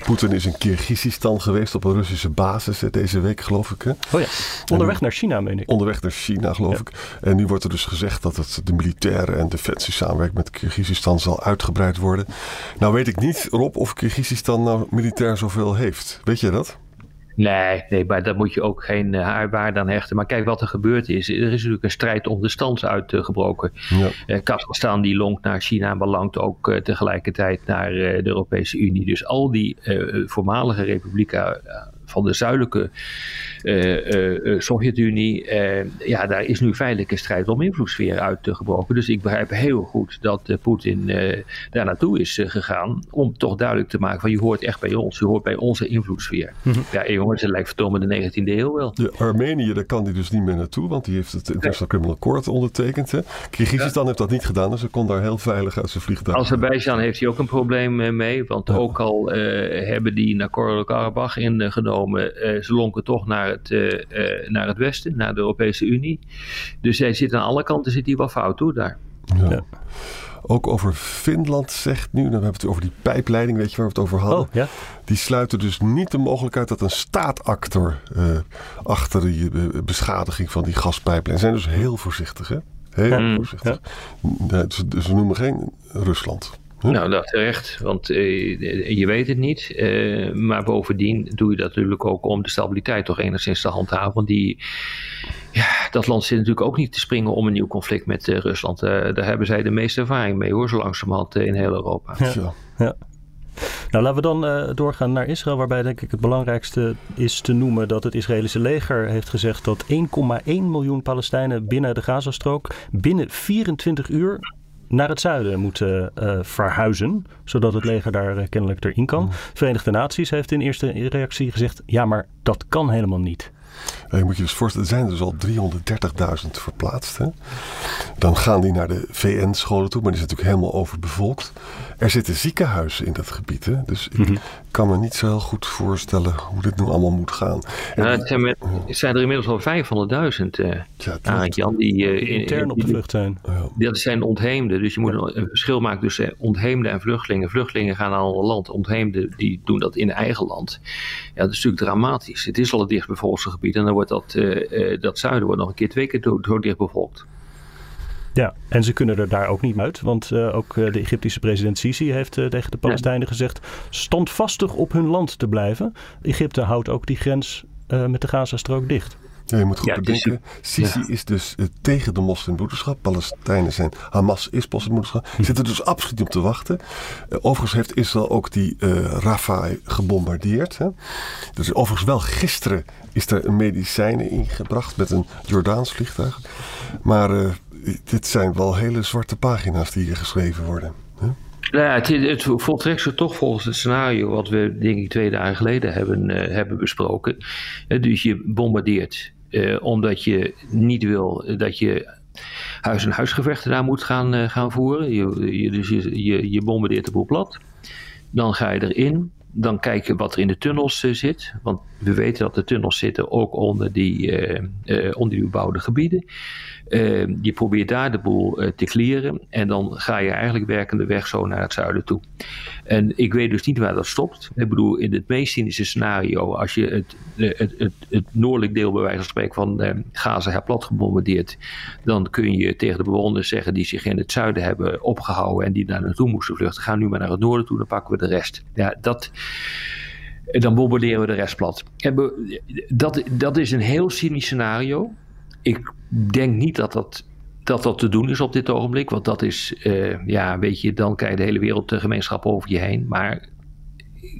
Poetin 0.05 0.33
is 0.33 0.47
in 0.47 0.59
Kirgizistan 0.59 1.41
geweest 1.41 1.75
op 1.75 1.85
een 1.85 1.93
Russische 1.93 2.29
basis 2.29 2.83
deze 2.91 3.21
week, 3.21 3.41
geloof 3.41 3.71
ik. 3.71 3.83
Hè? 3.83 3.91
Oh 3.91 4.21
ja, 4.21 4.27
onderweg 4.73 5.01
naar 5.01 5.13
China, 5.13 5.41
meen 5.41 5.59
ik. 5.59 5.71
Onderweg 5.71 6.03
naar 6.03 6.11
China, 6.11 6.53
geloof 6.53 6.81
ik. 6.81 7.17
En 7.21 7.37
nu 7.37 7.47
wordt 7.47 7.65
er 7.65 7.71
dus 7.71 7.85
gezegd 7.85 8.23
dat 8.23 8.37
het 8.37 8.61
de 8.65 8.73
militaire 8.73 9.33
en 9.33 9.49
defensie 9.49 9.93
samenwerking 9.93 10.39
met 10.39 10.51
Kirgizistan 10.51 11.21
zal 11.21 11.43
uitgebreid 11.43 11.97
worden. 11.97 12.27
Nou 12.79 12.93
weet 12.93 13.09
ik 13.09 13.21
niet, 13.21 13.47
Rob, 13.51 13.77
of 13.77 13.95
Kirgizistan 13.95 14.63
nou 14.63 14.87
militair 14.91 15.37
zoveel 15.37 15.75
heeft. 15.75 16.21
Weet 16.25 16.41
je 16.41 16.51
dat? 16.51 16.77
Nee, 17.35 17.85
nee, 17.89 18.05
maar 18.05 18.23
daar 18.23 18.37
moet 18.37 18.55
je 18.55 18.63
ook 18.63 18.85
geen 18.85 19.13
uh, 19.13 19.23
haarwaarde 19.23 19.81
aan 19.81 19.89
hechten. 19.89 20.17
Maar 20.17 20.27
kijk 20.27 20.45
wat 20.45 20.61
er 20.61 20.67
gebeurd 20.67 21.09
is. 21.09 21.29
Er 21.29 21.37
is 21.37 21.51
natuurlijk 21.51 21.85
een 21.85 21.91
strijd 21.91 22.27
om 22.27 22.41
de 22.41 22.49
stand 22.49 22.85
uitgebroken. 22.85 23.73
Ja. 23.89 24.09
Uh, 24.27 24.43
Kazachstan 24.43 25.03
die 25.03 25.17
longt 25.17 25.45
naar 25.45 25.61
China 25.61 25.91
en 25.91 25.99
belangt 25.99 26.39
ook 26.39 26.69
uh, 26.69 26.77
tegelijkertijd 26.77 27.67
naar 27.67 27.91
de 27.91 28.27
Europese 28.27 28.79
Unie. 28.79 29.05
Dus 29.05 29.27
al 29.27 29.51
die 29.51 29.77
voormalige 30.27 30.83
republieken 30.83 31.61
van 32.13 32.25
de 32.25 32.35
zuidelijke 32.35 32.91
uh, 33.63 34.61
Sovjet-Unie. 34.61 35.45
ja, 35.99 36.27
daar 36.27 36.45
is 36.45 36.61
nu 36.61 36.75
feitelijk 36.75 37.11
een 37.11 37.19
strijd 37.19 37.49
om 37.49 37.63
invloedssfeer 37.63 38.19
uitgebroken. 38.19 38.95
Dus 38.95 39.09
ik 39.09 39.23
begrijp 39.23 39.51
heel 39.51 39.83
goed 39.83 40.19
dat 40.21 40.57
Poetin 40.63 41.07
daar 41.71 41.85
naartoe 41.85 42.21
is 42.21 42.41
gegaan. 42.45 43.03
Om 43.11 43.37
toch 43.37 43.57
duidelijk 43.57 43.89
te 43.89 43.99
maken 43.99 44.21
van 44.21 44.31
je 44.31 44.39
hoort 44.39 44.65
echt 44.65 44.81
bij 44.81 44.95
ons. 44.95 45.19
Je 45.19 45.27
hoort 45.27 45.43
bij 45.43 45.57
onze 45.57 45.87
invloedssfeer. 45.87 46.53
Mm 46.63 46.73
-hmm. 46.73 46.85
Ja, 46.93 47.09
jongens, 47.09 47.43
het 47.43 47.51
lijkt 47.51 47.69
verdomme 47.69 48.07
de 48.07 48.31
19e 48.31 48.45
eeuw 48.45 48.73
wel. 48.73 48.95
De 48.95 49.13
Armenië, 49.19 49.73
daar 49.73 49.85
kan 49.85 50.05
hij 50.05 50.13
dus 50.13 50.31
niet 50.31 50.43
meer 50.43 50.57
naartoe. 50.57 50.89
Want 50.89 51.05
die 51.05 51.15
heeft 51.15 51.33
het 51.33 51.49
International 51.49 51.89
Criminal 51.89 52.19
Court 52.19 52.49
ondertekend. 52.49 53.11
Hè? 53.11 53.19
Kyrgyzstan 53.51 54.03
ja. 54.03 54.07
heeft 54.07 54.19
dat 54.19 54.31
niet 54.31 54.45
gedaan. 54.45 54.71
Dus 54.71 54.81
ze 54.81 54.89
kon 54.89 55.07
daar 55.07 55.21
heel 55.21 55.39
veilig 55.39 55.77
uit 55.79 55.91
zijn 55.91 56.05
vliegtuig. 56.05 56.39
Azerbeidzjan 56.39 56.99
heeft 56.99 57.21
hij 57.21 57.29
ook 57.29 57.39
een 57.39 57.47
probleem 57.47 58.17
mee. 58.17 58.45
Want 58.45 58.69
ja. 58.69 58.75
ook 58.75 59.01
al 59.01 59.27
hebben 59.71 60.15
die 60.15 60.37
Nagorno-Karabakh 60.37 61.37
ingenomen. 61.37 62.02
Ze 62.61 62.75
lonken 62.75 63.05
toch 63.05 63.27
naar 63.27 63.49
het, 63.49 63.71
uh, 63.71 63.91
uh, 63.91 64.49
naar 64.49 64.67
het 64.67 64.77
westen, 64.77 65.17
naar 65.17 65.35
de 65.35 65.41
Europese 65.41 65.87
Unie. 65.87 66.19
Dus 66.81 66.99
hij 66.99 67.15
zit 67.15 67.35
aan 67.35 67.43
alle 67.43 67.63
kanten 67.63 67.93
zit 67.93 68.07
hij 68.07 68.17
wel 68.17 68.29
fout 68.29 68.57
toe 68.57 68.73
daar. 68.73 68.99
Ja. 69.25 69.51
ja. 69.51 69.65
Ook 70.47 70.67
over 70.67 70.93
Finland 70.93 71.71
zegt 71.71 72.13
nu, 72.13 72.23
dan 72.23 72.33
hebben 72.33 72.51
we 72.51 72.57
het 72.57 72.67
over 72.67 72.81
die 72.81 72.93
pijpleiding, 73.03 73.59
weet 73.59 73.71
je 73.71 73.77
waar 73.77 73.87
we 73.87 73.93
het 73.93 74.03
over 74.03 74.19
hadden. 74.19 74.39
Oh, 74.39 74.53
ja. 74.53 74.67
Die 75.05 75.17
sluiten 75.17 75.59
dus 75.59 75.81
niet 75.81 76.11
de 76.11 76.19
mogelijkheid 76.19 76.69
dat 76.69 76.81
een 76.81 76.91
staatactor 76.91 78.01
uh, 78.17 78.39
achter 78.83 79.21
die 79.21 79.51
beschadiging 79.85 80.51
van 80.51 80.63
die 80.63 80.75
gaspijpleiding. 80.75 81.39
Zijn 81.39 81.53
dus 81.53 81.69
heel 81.69 81.97
voorzichtig, 81.97 82.49
hè? 82.49 82.57
Heel 82.91 83.35
voorzichtig. 83.35 83.81
Ja. 84.49 84.65
Ze 85.01 85.15
noemen 85.15 85.37
geen 85.37 85.73
Rusland. 85.89 86.61
Hm? 86.83 86.91
Nou, 86.91 87.11
dat 87.11 87.27
terecht, 87.27 87.79
want 87.83 88.11
uh, 88.11 88.97
je 88.99 89.07
weet 89.07 89.29
het 89.29 89.39
niet. 89.39 89.73
Uh, 89.77 90.33
maar 90.33 90.63
bovendien 90.63 91.31
doe 91.35 91.51
je 91.51 91.57
dat 91.57 91.69
natuurlijk 91.69 92.05
ook 92.05 92.27
om 92.27 92.43
de 92.43 92.51
stabiliteit 92.51 93.05
toch 93.05 93.21
enigszins 93.21 93.61
te 93.61 93.69
handhaven. 93.69 94.15
Want 94.15 94.27
die, 94.27 94.63
ja, 95.53 95.89
dat 95.91 96.07
land 96.07 96.25
zit 96.25 96.39
natuurlijk 96.39 96.67
ook 96.67 96.77
niet 96.77 96.93
te 96.93 97.01
springen 97.01 97.35
om 97.35 97.47
een 97.47 97.53
nieuw 97.53 97.67
conflict 97.67 98.07
met 98.07 98.29
uh, 98.29 98.39
Rusland. 98.39 98.81
daar 98.81 99.25
hebben 99.25 99.47
zij 99.47 99.63
de 99.63 99.71
meeste 99.71 100.01
ervaring 100.01 100.39
mee 100.39 100.53
hoor, 100.53 100.69
zo 100.69 100.77
langzamerhand 100.77 101.37
in 101.37 101.55
heel 101.55 101.73
Europa. 101.73 102.15
Ja. 102.19 102.53
ja. 102.79 102.97
Nou, 103.91 104.05
laten 104.05 104.15
we 104.15 104.21
dan 104.23 104.45
uh, 104.45 104.75
doorgaan 104.75 105.13
naar 105.13 105.27
Israël, 105.27 105.57
waarbij 105.57 105.83
denk 105.83 106.01
ik 106.01 106.11
het 106.11 106.21
belangrijkste 106.21 106.95
is 107.15 107.41
te 107.41 107.53
noemen 107.53 107.89
dat 107.89 108.05
het 108.05 108.15
Israëlische 108.15 108.59
leger 108.59 109.09
heeft 109.09 109.29
gezegd 109.29 109.65
dat 109.65 109.85
1,1 109.85 109.97
miljoen 110.45 111.03
Palestijnen 111.03 111.67
binnen 111.67 111.95
de 111.95 112.03
Gazastrook 112.03 112.75
binnen 112.91 113.31
24 113.31 114.09
uur 114.09 114.39
naar 114.93 115.09
het 115.09 115.21
zuiden 115.21 115.61
moeten 115.61 116.13
uh, 116.23 116.39
verhuizen, 116.43 117.27
zodat 117.45 117.73
het 117.73 117.85
leger 117.85 118.13
daar 118.13 118.37
uh, 118.37 118.45
kennelijk 118.49 118.85
erin 118.85 119.07
kan. 119.07 119.27
De 119.27 119.33
Verenigde 119.55 119.91
Naties 119.91 120.31
heeft 120.31 120.53
in 120.53 120.61
eerste 120.61 121.09
reactie 121.09 121.53
gezegd: 121.53 121.83
ja, 121.87 122.05
maar 122.05 122.27
dat 122.43 122.65
kan 122.69 122.91
helemaal 122.91 123.21
niet. 123.21 123.53
Je 124.11 124.25
moet 124.25 124.37
je 124.37 124.43
dus 124.43 124.53
voorstellen, 124.53 124.89
er 124.89 124.95
zijn 124.95 125.09
dus 125.09 125.21
al 125.21 125.35
330.000 126.45 126.51
verplaatst. 126.51 127.19
Hè? 127.19 127.27
Dan 128.19 128.37
gaan 128.37 128.61
die 128.61 128.73
naar 128.73 128.89
de 128.89 129.05
VN-scholen 129.11 129.91
toe, 129.91 130.03
maar 130.03 130.13
die 130.13 130.21
zijn 130.21 130.31
natuurlijk 130.31 130.57
helemaal 130.57 130.81
overbevolkt. 130.81 131.53
Er 131.99 132.11
zitten 132.11 132.35
ziekenhuizen 132.35 133.07
in 133.07 133.13
dat 133.13 133.31
gebied. 133.31 133.65
Hè? 133.65 133.77
Dus 133.87 134.09
ik 134.09 134.19
mm-hmm. 134.19 134.39
kan 134.71 134.89
me 134.89 134.97
niet 134.97 135.15
zo 135.15 135.27
heel 135.27 135.41
goed 135.41 135.67
voorstellen 135.67 136.35
hoe 136.39 136.63
dit 136.63 136.77
nu 136.77 136.85
allemaal 136.85 137.11
moet 137.11 137.31
gaan. 137.31 137.61
Het, 137.95 138.29
zijn 138.29 138.41
met, 138.41 138.57
het, 138.87 138.97
zijn 138.97 139.15
er 139.15 139.21
inmiddels 139.21 139.67
al 139.67 139.85
500.000 140.41 140.47
uh, 140.51 140.75
ja, 141.23 141.47
Jan, 141.47 141.77
die 141.77 141.95
uh, 141.95 142.41
intern 142.41 142.71
op 142.71 142.81
de 142.81 142.87
vlucht 142.87 143.11
zijn. 143.11 143.39
Die, 143.77 143.87
dat 143.87 143.99
zijn 143.99 144.23
ontheemden. 144.23 144.83
Dus 144.83 144.95
je 144.95 145.01
moet 145.01 145.13
een, 145.13 145.39
een 145.39 145.49
verschil 145.49 145.81
maken 145.81 146.01
tussen 146.01 146.35
ontheemden 146.39 146.93
en 146.93 147.01
vluchtelingen. 147.01 147.51
Vluchtelingen 147.51 147.97
gaan 147.97 148.11
naar 148.11 148.19
een 148.19 148.25
ander 148.25 148.45
land. 148.45 148.71
Ontheemden 148.71 149.35
die 149.37 149.61
doen 149.65 149.79
dat 149.79 149.97
in 149.97 150.11
eigen 150.11 150.47
land. 150.47 150.81
Ja, 151.35 151.43
dat 151.43 151.51
is 151.51 151.57
natuurlijk 151.57 151.83
dramatisch. 151.83 152.45
Het 152.45 152.59
is 152.59 152.73
al 152.73 152.81
het 152.81 152.89
dichtbevolkte 152.89 153.51
gebied 153.63 153.77
en 153.77 153.85
dan 153.85 153.95
wordt 153.95 154.09
dat, 154.09 154.35
uh, 154.35 155.01
dat 155.01 155.19
zuiden 155.19 155.45
wordt 155.45 155.61
nog 155.61 155.69
een 155.69 155.75
keer 155.75 155.89
twee 155.89 156.07
keer 156.07 156.21
zo, 156.23 156.39
zo 156.43 156.59
dicht 156.59 156.77
bevolkt. 156.77 157.27
Ja, 158.35 158.55
en 158.69 158.85
ze 158.85 158.93
kunnen 158.93 159.19
er 159.19 159.29
daar 159.29 159.49
ook 159.49 159.61
niet 159.61 159.79
uit. 159.79 160.01
Want 160.01 160.31
uh, 160.31 160.57
ook 160.57 160.75
de 160.75 160.99
Egyptische 160.99 161.41
president 161.41 161.79
Sisi 161.79 162.13
heeft 162.13 162.37
uh, 162.37 162.47
tegen 162.47 162.71
de 162.71 162.77
Palestijnen 162.77 163.21
ja. 163.21 163.27
gezegd... 163.27 163.61
standvastig 163.91 164.75
op 164.75 164.93
hun 164.93 165.07
land 165.07 165.39
te 165.39 165.49
blijven. 165.49 165.93
Egypte 166.23 166.61
houdt 166.61 166.89
ook 166.89 167.07
die 167.07 167.17
grens 167.17 167.65
met 167.87 168.21
de 168.21 168.29
Gazastrook 168.29 168.89
dicht. 168.89 169.17
Ja, 169.47 169.59
je 169.59 169.65
moet 169.65 169.79
goed 169.79 169.89
ja, 169.89 169.95
bedenken, 169.95 170.41
is, 170.63 170.73
Sisi 170.73 170.99
ja. 170.99 171.05
is 171.09 171.25
dus 171.25 171.55
uh, 171.57 171.67
tegen 171.81 172.15
de 172.15 172.21
moslimbroederschap. 172.21 172.99
Palestijnen 173.03 173.73
zijn, 173.73 173.93
Hamas 174.11 174.49
is 174.49 174.69
moslimbroederschap. 174.69 175.29
Hm. 175.37 175.43
Zit 175.43 175.59
er 175.59 175.65
dus 175.65 175.85
absoluut 175.85 176.21
op 176.21 176.29
te 176.29 176.41
wachten. 176.41 176.79
Uh, 176.81 177.39
overigens 177.41 177.73
heeft 177.73 177.97
Israël 177.97 178.31
ook 178.31 178.51
die 178.51 178.77
uh, 178.79 179.05
Rafah 179.05 179.71
gebombardeerd. 179.85 180.79
Hè? 180.79 180.87
Dus 181.55 181.75
overigens 181.75 182.07
wel 182.07 182.21
gisteren 182.21 182.85
is 183.13 183.31
er 183.31 183.53
medicijnen 183.53 184.31
ingebracht 184.31 184.97
met 184.97 185.11
een 185.11 185.27
Jordaans 185.47 185.93
vliegtuig. 185.93 186.41
Maar 187.03 187.59
dit 188.05 188.27
zijn 188.27 188.53
wel 188.53 188.75
hele 188.75 189.03
zwarte 189.03 189.37
pagina's 189.37 189.91
die 189.91 190.05
hier 190.05 190.17
geschreven 190.17 190.65
worden. 190.65 190.93
Nou 191.73 191.87
het, 191.87 192.09
het 192.09 192.43
voltrekt 192.43 193.01
zich 193.01 193.15
toch 193.15 193.37
volgens 193.37 193.65
het 193.65 193.75
scenario 193.75 194.29
wat 194.29 194.49
we 194.49 194.77
denk 194.79 194.99
ik 194.99 195.09
twee 195.09 195.31
dagen 195.31 195.57
geleden 195.57 195.93
hebben, 195.93 196.31
uh, 196.31 196.37
hebben 196.37 196.79
besproken. 196.79 197.37
Uh, 197.89 198.03
dus 198.03 198.23
je 198.23 198.43
bombardeert 198.45 199.33
uh, 199.51 199.77
omdat 199.83 200.25
je 200.25 200.55
niet 200.71 201.03
wil 201.03 201.45
dat 201.57 201.79
je 201.79 202.19
huis- 202.81 203.05
en 203.05 203.11
huisgevechten 203.11 203.71
daar 203.71 203.85
moet 203.85 204.03
gaan, 204.03 204.51
gaan 204.51 204.73
voeren. 204.73 205.13
Je, 205.13 205.61
je, 205.63 205.71
dus 205.71 205.89
je, 205.89 206.51
je, 206.51 206.63
bombardeert 206.63 207.05
de 207.05 207.11
boel 207.11 207.25
plat. 207.25 207.59
Dan 208.31 208.55
ga 208.55 208.71
je 208.71 208.95
erin. 208.95 209.33
Dan 209.51 209.81
kijk 209.81 210.07
je 210.07 210.15
wat 210.15 210.35
er 210.35 210.41
in 210.41 210.47
de 210.47 210.59
tunnels 210.59 211.01
zit. 211.11 211.55
Want 211.63 211.81
we 212.03 212.15
weten 212.15 212.45
dat 212.45 212.55
de 212.55 212.65
tunnels 212.65 212.99
zitten 212.99 213.31
ook 213.31 213.57
onder 213.57 213.93
die, 213.93 214.31
uh, 214.85 215.11
onder 215.13 215.31
die 215.31 215.45
bebouwde 215.45 215.81
gebieden. 215.81 216.25
je 217.43 217.53
probeert 217.55 217.89
daar 217.89 218.13
de 218.13 218.19
boel 218.19 218.73
te 218.77 218.85
clearen. 218.85 219.41
En 219.49 219.69
dan 219.69 219.93
ga 219.95 220.19
je 220.19 220.31
eigenlijk 220.31 220.67
werkende 220.67 221.07
weg 221.07 221.27
zo 221.27 221.47
naar 221.47 221.61
het 221.61 221.73
zuiden 221.73 222.05
toe. 222.05 222.21
En 222.85 223.13
ik 223.17 223.33
weet 223.35 223.51
dus 223.51 223.67
niet 223.67 223.79
waar 223.79 223.95
dat 223.95 224.07
stopt. 224.07 224.51
Ik 224.55 224.69
bedoel, 224.69 224.97
in 224.97 225.13
het 225.13 225.29
meest 225.29 225.53
cynische 225.53 225.85
scenario, 225.85 226.55
als 226.55 226.75
je 226.75 226.87
het, 226.87 227.17
het, 227.37 227.75
het, 227.79 227.93
het 228.09 228.25
noordelijk 228.31 228.75
deel 228.75 228.93
bij 228.93 229.03
wijze 229.03 229.17
van 229.17 229.27
spreken 229.27 229.55
van 229.55 230.05
Gaza 230.13 230.51
hebt 230.51 230.65
plat 230.65 230.85
gebombardeerd, 230.85 231.59
dan 232.05 232.31
kun 232.31 232.53
je 232.53 232.77
tegen 232.77 232.99
de 232.99 233.05
bewoners 233.05 233.49
zeggen 233.49 233.75
die 233.75 233.85
zich 233.85 234.05
in 234.05 234.19
het 234.19 234.33
zuiden 234.33 234.63
hebben 234.63 235.03
opgehouden 235.03 235.67
en 235.67 235.73
die 235.73 235.87
daar 235.87 236.03
naartoe 236.03 236.29
moesten 236.29 236.57
vluchten, 236.57 236.83
ga 236.83 236.97
nu 236.97 237.09
maar 237.09 237.19
naar 237.19 237.31
het 237.31 237.41
noorden 237.41 237.67
toe, 237.67 237.79
dan 237.79 237.87
pakken 237.87 238.13
we 238.13 238.19
de 238.19 238.35
rest. 238.35 238.63
Ja, 238.75 238.97
dat 239.01 239.31
dan 240.45 240.75
bombarderen 240.75 241.21
we 241.21 241.27
de 241.27 241.33
rest 241.33 241.57
plat. 241.57 241.85
Dat, 242.89 243.23
dat 243.31 243.57
is 243.57 243.71
een 243.71 243.81
heel 243.81 244.11
cynisch 244.11 244.45
scenario. 244.45 245.13
Ik 245.63 245.93
denk 246.33 246.55
niet 246.55 246.77
dat 246.77 246.93
dat, 246.93 247.27
dat 247.63 247.83
dat 247.83 247.99
te 247.99 248.09
doen 248.09 248.31
is 248.31 248.41
op 248.41 248.53
dit 248.53 248.71
ogenblik. 248.71 249.11
Want 249.11 249.25
dat 249.25 249.43
is, 249.43 249.75
uh, 249.85 250.27
ja, 250.27 250.59
weet 250.59 250.81
je, 250.81 250.93
dan 250.93 251.17
krijg 251.17 251.33
je 251.33 251.39
de 251.39 251.45
hele 251.45 251.59
wereld 251.59 251.89
de 251.89 252.01
gemeenschap 252.01 252.47
over 252.47 252.71
je 252.71 252.79
heen. 252.79 253.07
Maar 253.09 253.49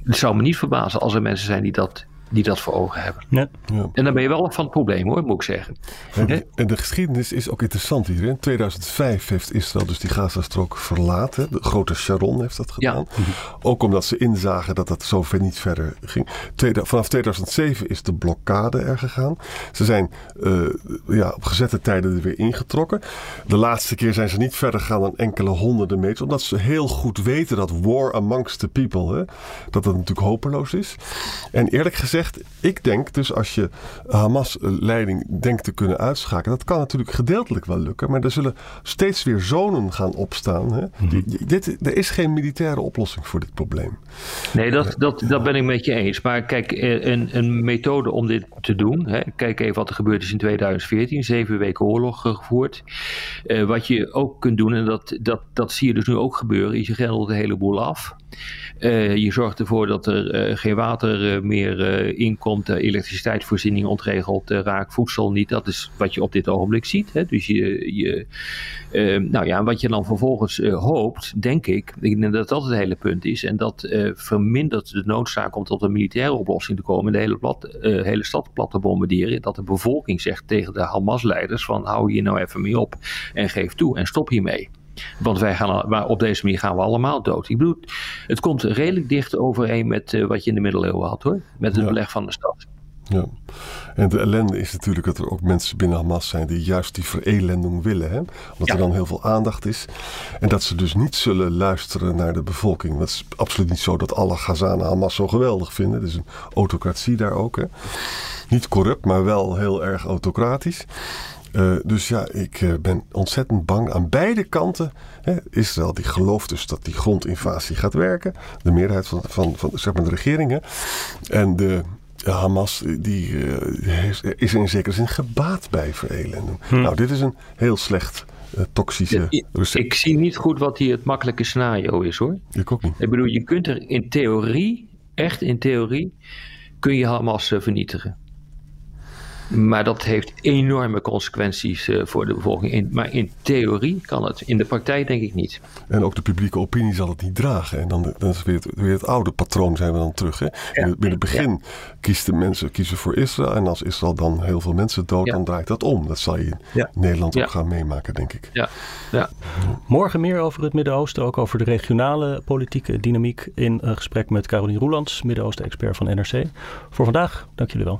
het 0.03 0.15
zou 0.15 0.35
me 0.35 0.41
niet 0.41 0.57
verbazen 0.57 0.99
als 0.99 1.13
er 1.13 1.21
mensen 1.21 1.45
zijn 1.45 1.63
die 1.63 1.71
dat 1.71 2.05
die 2.29 2.43
dat 2.43 2.59
voor 2.59 2.73
ogen 2.73 3.01
hebben. 3.01 3.23
Ja. 3.29 3.49
Ja. 3.73 3.89
En 3.93 4.03
dan 4.03 4.13
ben 4.13 4.23
je 4.23 4.29
wel 4.29 4.51
van 4.51 4.63
het 4.63 4.73
probleem 4.73 5.07
hoor, 5.07 5.23
moet 5.23 5.35
ik 5.35 5.41
zeggen. 5.41 5.75
En, 6.15 6.43
en 6.55 6.67
de 6.67 6.77
geschiedenis 6.77 7.31
is 7.31 7.49
ook 7.49 7.61
interessant 7.61 8.07
hier. 8.07 8.23
In 8.23 8.39
2005 8.39 9.27
heeft 9.27 9.53
Israël 9.53 9.85
dus 9.85 9.99
die 9.99 10.09
Gazastrook 10.09 10.77
verlaten. 10.77 11.47
De 11.51 11.61
grote 11.61 11.93
Sharon 11.93 12.41
heeft 12.41 12.57
dat 12.57 12.71
gedaan. 12.71 13.07
Ja. 13.15 13.23
Ook 13.61 13.83
omdat 13.83 14.05
ze 14.05 14.17
inzagen 14.17 14.75
dat 14.75 14.87
dat 14.87 15.03
zover 15.03 15.41
niet 15.41 15.59
verder 15.59 15.93
ging. 16.01 16.27
Tweede, 16.55 16.85
vanaf 16.85 17.07
2007 17.07 17.87
is 17.87 18.01
de 18.01 18.13
blokkade 18.13 18.79
er 18.79 18.97
gegaan. 18.97 19.37
Ze 19.71 19.85
zijn 19.85 20.11
uh, 20.39 20.69
ja, 21.07 21.29
op 21.29 21.43
gezette 21.43 21.81
tijden 21.81 22.15
er 22.15 22.21
weer 22.21 22.39
ingetrokken. 22.39 23.01
De 23.45 23.57
laatste 23.57 23.95
keer 23.95 24.13
zijn 24.13 24.29
ze 24.29 24.37
niet 24.37 24.55
verder 24.55 24.79
gegaan 24.79 25.01
dan 25.01 25.15
enkele 25.15 25.49
honderden 25.49 25.99
meters. 25.99 26.21
Omdat 26.21 26.41
ze 26.41 26.57
heel 26.57 26.87
goed 26.87 27.23
weten 27.23 27.57
dat 27.57 27.71
war 27.81 28.13
amongst 28.13 28.59
the 28.59 28.67
people, 28.67 29.15
hè, 29.15 29.23
dat 29.69 29.83
dat 29.83 29.95
natuurlijk 29.95 30.27
hopeloos 30.27 30.73
is. 30.73 30.95
En 31.51 31.67
eerlijk 31.67 31.95
gezegd 31.95 32.22
ik 32.59 32.83
denk 32.83 33.13
dus 33.13 33.33
als 33.33 33.55
je 33.55 33.69
Hamas-leiding 34.07 35.39
denkt 35.39 35.63
te 35.63 35.73
kunnen 35.73 35.97
uitschakelen, 35.97 36.57
dat 36.57 36.67
kan 36.67 36.77
natuurlijk 36.77 37.11
gedeeltelijk 37.11 37.65
wel 37.65 37.79
lukken, 37.79 38.11
maar 38.11 38.21
er 38.21 38.31
zullen 38.31 38.55
steeds 38.83 39.23
weer 39.23 39.39
zonen 39.39 39.93
gaan 39.93 40.15
opstaan. 40.15 40.73
Hè? 40.73 40.85
Mhm. 40.97 41.21
dit, 41.25 41.87
er 41.87 41.97
is 41.97 42.09
geen 42.09 42.33
militaire 42.33 42.81
oplossing 42.81 43.27
voor 43.27 43.39
dit 43.39 43.53
probleem. 43.53 43.97
Nee, 44.53 44.71
dat, 44.71 44.95
dat, 44.97 45.23
dat 45.27 45.43
ben 45.43 45.55
ik 45.55 45.63
met 45.63 45.85
je 45.85 45.93
eens. 45.93 46.21
Maar 46.21 46.45
kijk, 46.45 46.71
eh, 46.71 47.05
een, 47.05 47.29
een 47.37 47.63
methode 47.63 48.11
om 48.11 48.27
dit 48.27 48.45
te 48.61 48.75
doen, 48.75 49.07
hè? 49.07 49.21
kijk 49.35 49.59
even 49.59 49.75
wat 49.75 49.89
er 49.89 49.95
gebeurd 49.95 50.23
is 50.23 50.31
in 50.31 50.37
2014, 50.37 51.23
zeven 51.23 51.57
weken 51.57 51.85
oorlog 51.85 52.21
gevoerd. 52.21 52.83
Uh, 53.45 53.63
wat 53.63 53.87
je 53.87 54.13
ook 54.13 54.41
kunt 54.41 54.57
doen, 54.57 54.73
en 54.73 54.85
dat, 54.85 55.17
dat, 55.21 55.41
dat 55.53 55.71
zie 55.71 55.87
je 55.87 55.93
dus 55.93 56.07
nu 56.07 56.15
ook 56.15 56.35
gebeuren, 56.35 56.79
is 56.79 56.87
je 56.87 56.93
grendelt 56.93 57.29
een 57.29 57.35
heleboel 57.35 57.83
af. 57.83 58.15
Uh, 58.79 59.15
je 59.15 59.31
zorgt 59.31 59.59
ervoor 59.59 59.87
dat 59.87 60.07
er 60.07 60.49
uh, 60.49 60.57
geen 60.57 60.75
water 60.75 61.35
uh, 61.35 61.41
meer 61.41 62.07
inkomt, 62.17 62.65
de 62.65 62.81
elektriciteitsvoorziening 62.81 63.85
ontregeld 63.85 64.49
raakt, 64.49 64.93
voedsel 64.93 65.31
niet. 65.31 65.49
Dat 65.49 65.67
is 65.67 65.91
wat 65.97 66.13
je 66.13 66.21
op 66.21 66.31
dit 66.31 66.47
ogenblik 66.47 66.85
ziet. 66.85 67.13
Hè. 67.13 67.25
Dus 67.25 67.47
je, 67.47 67.95
je 67.95 68.25
nou 69.19 69.45
ja, 69.45 69.63
wat 69.63 69.81
je 69.81 69.87
dan 69.87 70.05
vervolgens 70.05 70.57
hoopt, 70.57 71.41
denk 71.41 71.67
ik, 71.67 71.93
ik 72.01 72.21
denk 72.21 72.33
dat 72.33 72.49
dat 72.49 72.63
het 72.63 72.73
hele 72.73 72.95
punt 72.95 73.25
is. 73.25 73.43
En 73.43 73.57
dat 73.57 73.87
vermindert 74.13 74.91
de 74.91 75.03
noodzaak 75.05 75.55
om 75.55 75.63
tot 75.63 75.81
een 75.81 75.91
militaire 75.91 76.33
oplossing 76.33 76.77
te 76.77 76.83
komen, 76.83 77.11
de 77.11 77.19
hele, 77.19 77.37
plat, 77.37 77.77
hele 77.81 78.25
stad 78.25 78.49
plat 78.53 78.71
te 78.71 78.79
bombarderen. 78.79 79.41
Dat 79.41 79.55
de 79.55 79.63
bevolking 79.63 80.21
zegt 80.21 80.47
tegen 80.47 80.73
de 80.73 80.81
Hamas-leiders 80.81 81.65
van 81.65 81.85
hou 81.85 82.11
hier 82.11 82.23
nou 82.23 82.39
even 82.39 82.61
mee 82.61 82.79
op 82.79 82.95
en 83.33 83.49
geef 83.49 83.73
toe 83.73 83.97
en 83.97 84.05
stop 84.05 84.29
hiermee. 84.29 84.69
Want 85.19 85.39
wij 85.39 85.55
gaan, 85.55 85.89
maar 85.89 86.07
op 86.07 86.19
deze 86.19 86.43
manier 86.43 86.59
gaan 86.59 86.75
we 86.75 86.81
allemaal 86.81 87.23
dood. 87.23 87.49
Ik 87.49 87.57
bedoel, 87.57 87.79
het 88.27 88.39
komt 88.39 88.63
redelijk 88.63 89.09
dicht 89.09 89.37
overeen 89.37 89.87
met 89.87 90.13
uh, 90.13 90.27
wat 90.27 90.43
je 90.43 90.49
in 90.49 90.55
de 90.55 90.61
middeleeuwen 90.61 91.07
had 91.09 91.23
hoor. 91.23 91.41
Met 91.57 91.75
het 91.75 91.85
beleg 91.85 92.11
van 92.11 92.25
de 92.25 92.31
stad. 92.31 92.65
Ja, 93.03 93.25
en 93.95 94.09
de 94.09 94.19
ellende 94.19 94.59
is 94.59 94.71
natuurlijk 94.71 95.05
dat 95.05 95.17
er 95.17 95.29
ook 95.29 95.41
mensen 95.41 95.77
binnen 95.77 95.97
Hamas 95.97 96.27
zijn 96.27 96.47
die 96.47 96.63
juist 96.63 96.95
die 96.95 97.03
verelending 97.03 97.83
willen. 97.83 98.11
Hè? 98.11 98.17
Omdat 98.17 98.67
ja. 98.67 98.73
er 98.73 98.79
dan 98.79 98.91
heel 98.91 99.05
veel 99.05 99.23
aandacht 99.23 99.65
is. 99.65 99.85
En 100.39 100.49
dat 100.49 100.63
ze 100.63 100.75
dus 100.75 100.93
niet 100.93 101.15
zullen 101.15 101.51
luisteren 101.51 102.15
naar 102.15 102.33
de 102.33 102.43
bevolking. 102.43 102.99
Dat 102.99 103.07
is 103.07 103.25
absoluut 103.35 103.69
niet 103.69 103.79
zo 103.79 103.97
dat 103.97 104.15
alle 104.15 104.37
Gazanen 104.37 104.85
Hamas 104.85 105.15
zo 105.15 105.27
geweldig 105.27 105.73
vinden. 105.73 106.01
Er 106.01 106.07
is 106.07 106.15
een 106.15 106.25
autocratie 106.53 107.15
daar 107.15 107.31
ook. 107.31 107.55
Hè? 107.55 107.63
Niet 108.49 108.67
corrupt, 108.67 109.05
maar 109.05 109.23
wel 109.23 109.55
heel 109.55 109.85
erg 109.85 110.05
autocratisch. 110.05 110.85
Uh, 111.55 111.75
dus 111.83 112.07
ja, 112.07 112.27
ik 112.31 112.61
uh, 112.61 112.73
ben 112.81 113.03
ontzettend 113.11 113.65
bang 113.65 113.91
aan 113.91 114.09
beide 114.09 114.43
kanten. 114.43 114.91
Hè, 115.21 115.35
Israël 115.49 115.93
die 115.93 116.05
gelooft 116.05 116.49
dus 116.49 116.65
dat 116.65 116.85
die 116.85 116.93
grondinvasie 116.93 117.75
gaat 117.75 117.93
werken. 117.93 118.33
De 118.61 118.71
meerderheid 118.71 119.07
van, 119.07 119.21
van, 119.27 119.55
van 119.55 119.71
zeg 119.73 119.93
maar 119.93 120.03
de 120.03 120.09
regeringen. 120.09 120.61
En 121.29 121.55
de 121.55 121.83
Hamas 122.23 122.83
die, 122.99 123.29
uh, 123.29 124.09
is 124.35 124.53
in 124.53 124.69
zekere 124.69 124.95
zin 124.95 125.07
gebaat 125.07 125.67
bij 125.69 125.93
verelending. 125.93 126.57
Hm. 126.67 126.81
Nou, 126.81 126.95
dit 126.95 127.09
is 127.09 127.21
een 127.21 127.35
heel 127.55 127.77
slecht 127.77 128.25
toxische 128.73 129.45
recept. 129.53 129.85
Ik 129.85 129.93
zie 129.93 130.17
niet 130.17 130.35
goed 130.35 130.59
wat 130.59 130.77
hier 130.77 130.95
het 130.95 131.03
makkelijke 131.03 131.43
scenario 131.43 132.01
is 132.01 132.17
hoor. 132.17 132.37
Ik 132.51 132.71
ook 132.71 132.83
niet. 132.83 132.93
Ik 132.97 133.09
bedoel, 133.09 133.25
je 133.25 133.43
kunt 133.43 133.67
er 133.67 133.89
in 133.89 134.09
theorie, 134.09 134.89
echt 135.13 135.41
in 135.41 135.59
theorie, 135.59 136.13
kun 136.79 136.95
je 136.95 137.05
Hamas 137.05 137.53
vernietigen. 137.57 138.17
Maar 139.53 139.83
dat 139.83 140.03
heeft 140.03 140.33
enorme 140.41 141.01
consequenties 141.01 141.87
uh, 141.87 142.05
voor 142.05 142.25
de 142.25 142.33
bevolking. 142.33 142.71
In, 142.71 142.89
maar 142.91 143.13
in 143.13 143.31
theorie 143.41 144.01
kan 144.01 144.25
het. 144.25 144.41
In 144.41 144.57
de 144.57 144.65
praktijk 144.65 145.07
denk 145.07 145.21
ik 145.21 145.33
niet. 145.33 145.61
En 145.87 146.03
ook 146.03 146.15
de 146.15 146.21
publieke 146.21 146.59
opinie 146.59 146.93
zal 146.93 147.09
het 147.09 147.21
niet 147.21 147.35
dragen. 147.35 147.79
En 147.79 147.87
dan, 147.87 148.13
dan 148.17 148.29
is 148.29 148.43
weer 148.43 148.55
het, 148.55 148.67
weer 148.75 148.91
het 148.91 149.07
oude 149.07 149.31
patroon 149.31 149.77
zijn 149.77 149.91
we 149.91 149.97
dan 149.97 150.13
terug. 150.13 150.39
Hè? 150.39 150.45
in, 150.73 150.89
het, 150.89 151.03
in 151.03 151.09
het 151.09 151.19
begin 151.19 151.49
ja. 151.49 151.57
kiezen 151.99 152.37
mensen 152.37 152.71
kiezen 152.71 152.97
voor 152.97 153.15
Israël. 153.15 153.55
En 153.55 153.67
als 153.67 153.81
Israël 153.81 154.13
dan 154.13 154.43
heel 154.43 154.61
veel 154.61 154.73
mensen 154.73 155.05
dood, 155.05 155.27
dan 155.27 155.45
draait 155.45 155.67
dat 155.67 155.83
om. 155.83 156.07
Dat 156.07 156.19
zal 156.19 156.37
je 156.37 156.51
in 156.73 156.87
Nederland 156.93 157.37
ook 157.37 157.49
gaan 157.49 157.67
meemaken, 157.67 158.13
denk 158.13 158.33
ik. 158.33 158.49
Ja. 158.53 158.69
Ja. 159.11 159.29
Morgen 159.87 160.19
meer 160.19 160.39
over 160.39 160.63
het 160.63 160.73
Midden-Oosten. 160.73 161.23
Ook 161.23 161.37
over 161.37 161.57
de 161.57 161.63
regionale 161.63 162.41
politieke 162.45 162.99
dynamiek. 162.99 163.49
In 163.55 163.77
een 163.81 163.95
gesprek 163.95 164.29
met 164.29 164.47
Caroline 164.47 164.79
Roelands, 164.79 165.21
Midden-Oosten-expert 165.21 165.97
van 165.97 166.15
NRC. 166.15 166.43
Voor 166.89 167.05
vandaag, 167.05 167.47
dank 167.55 167.71
jullie 167.71 167.85
wel. 167.85 167.99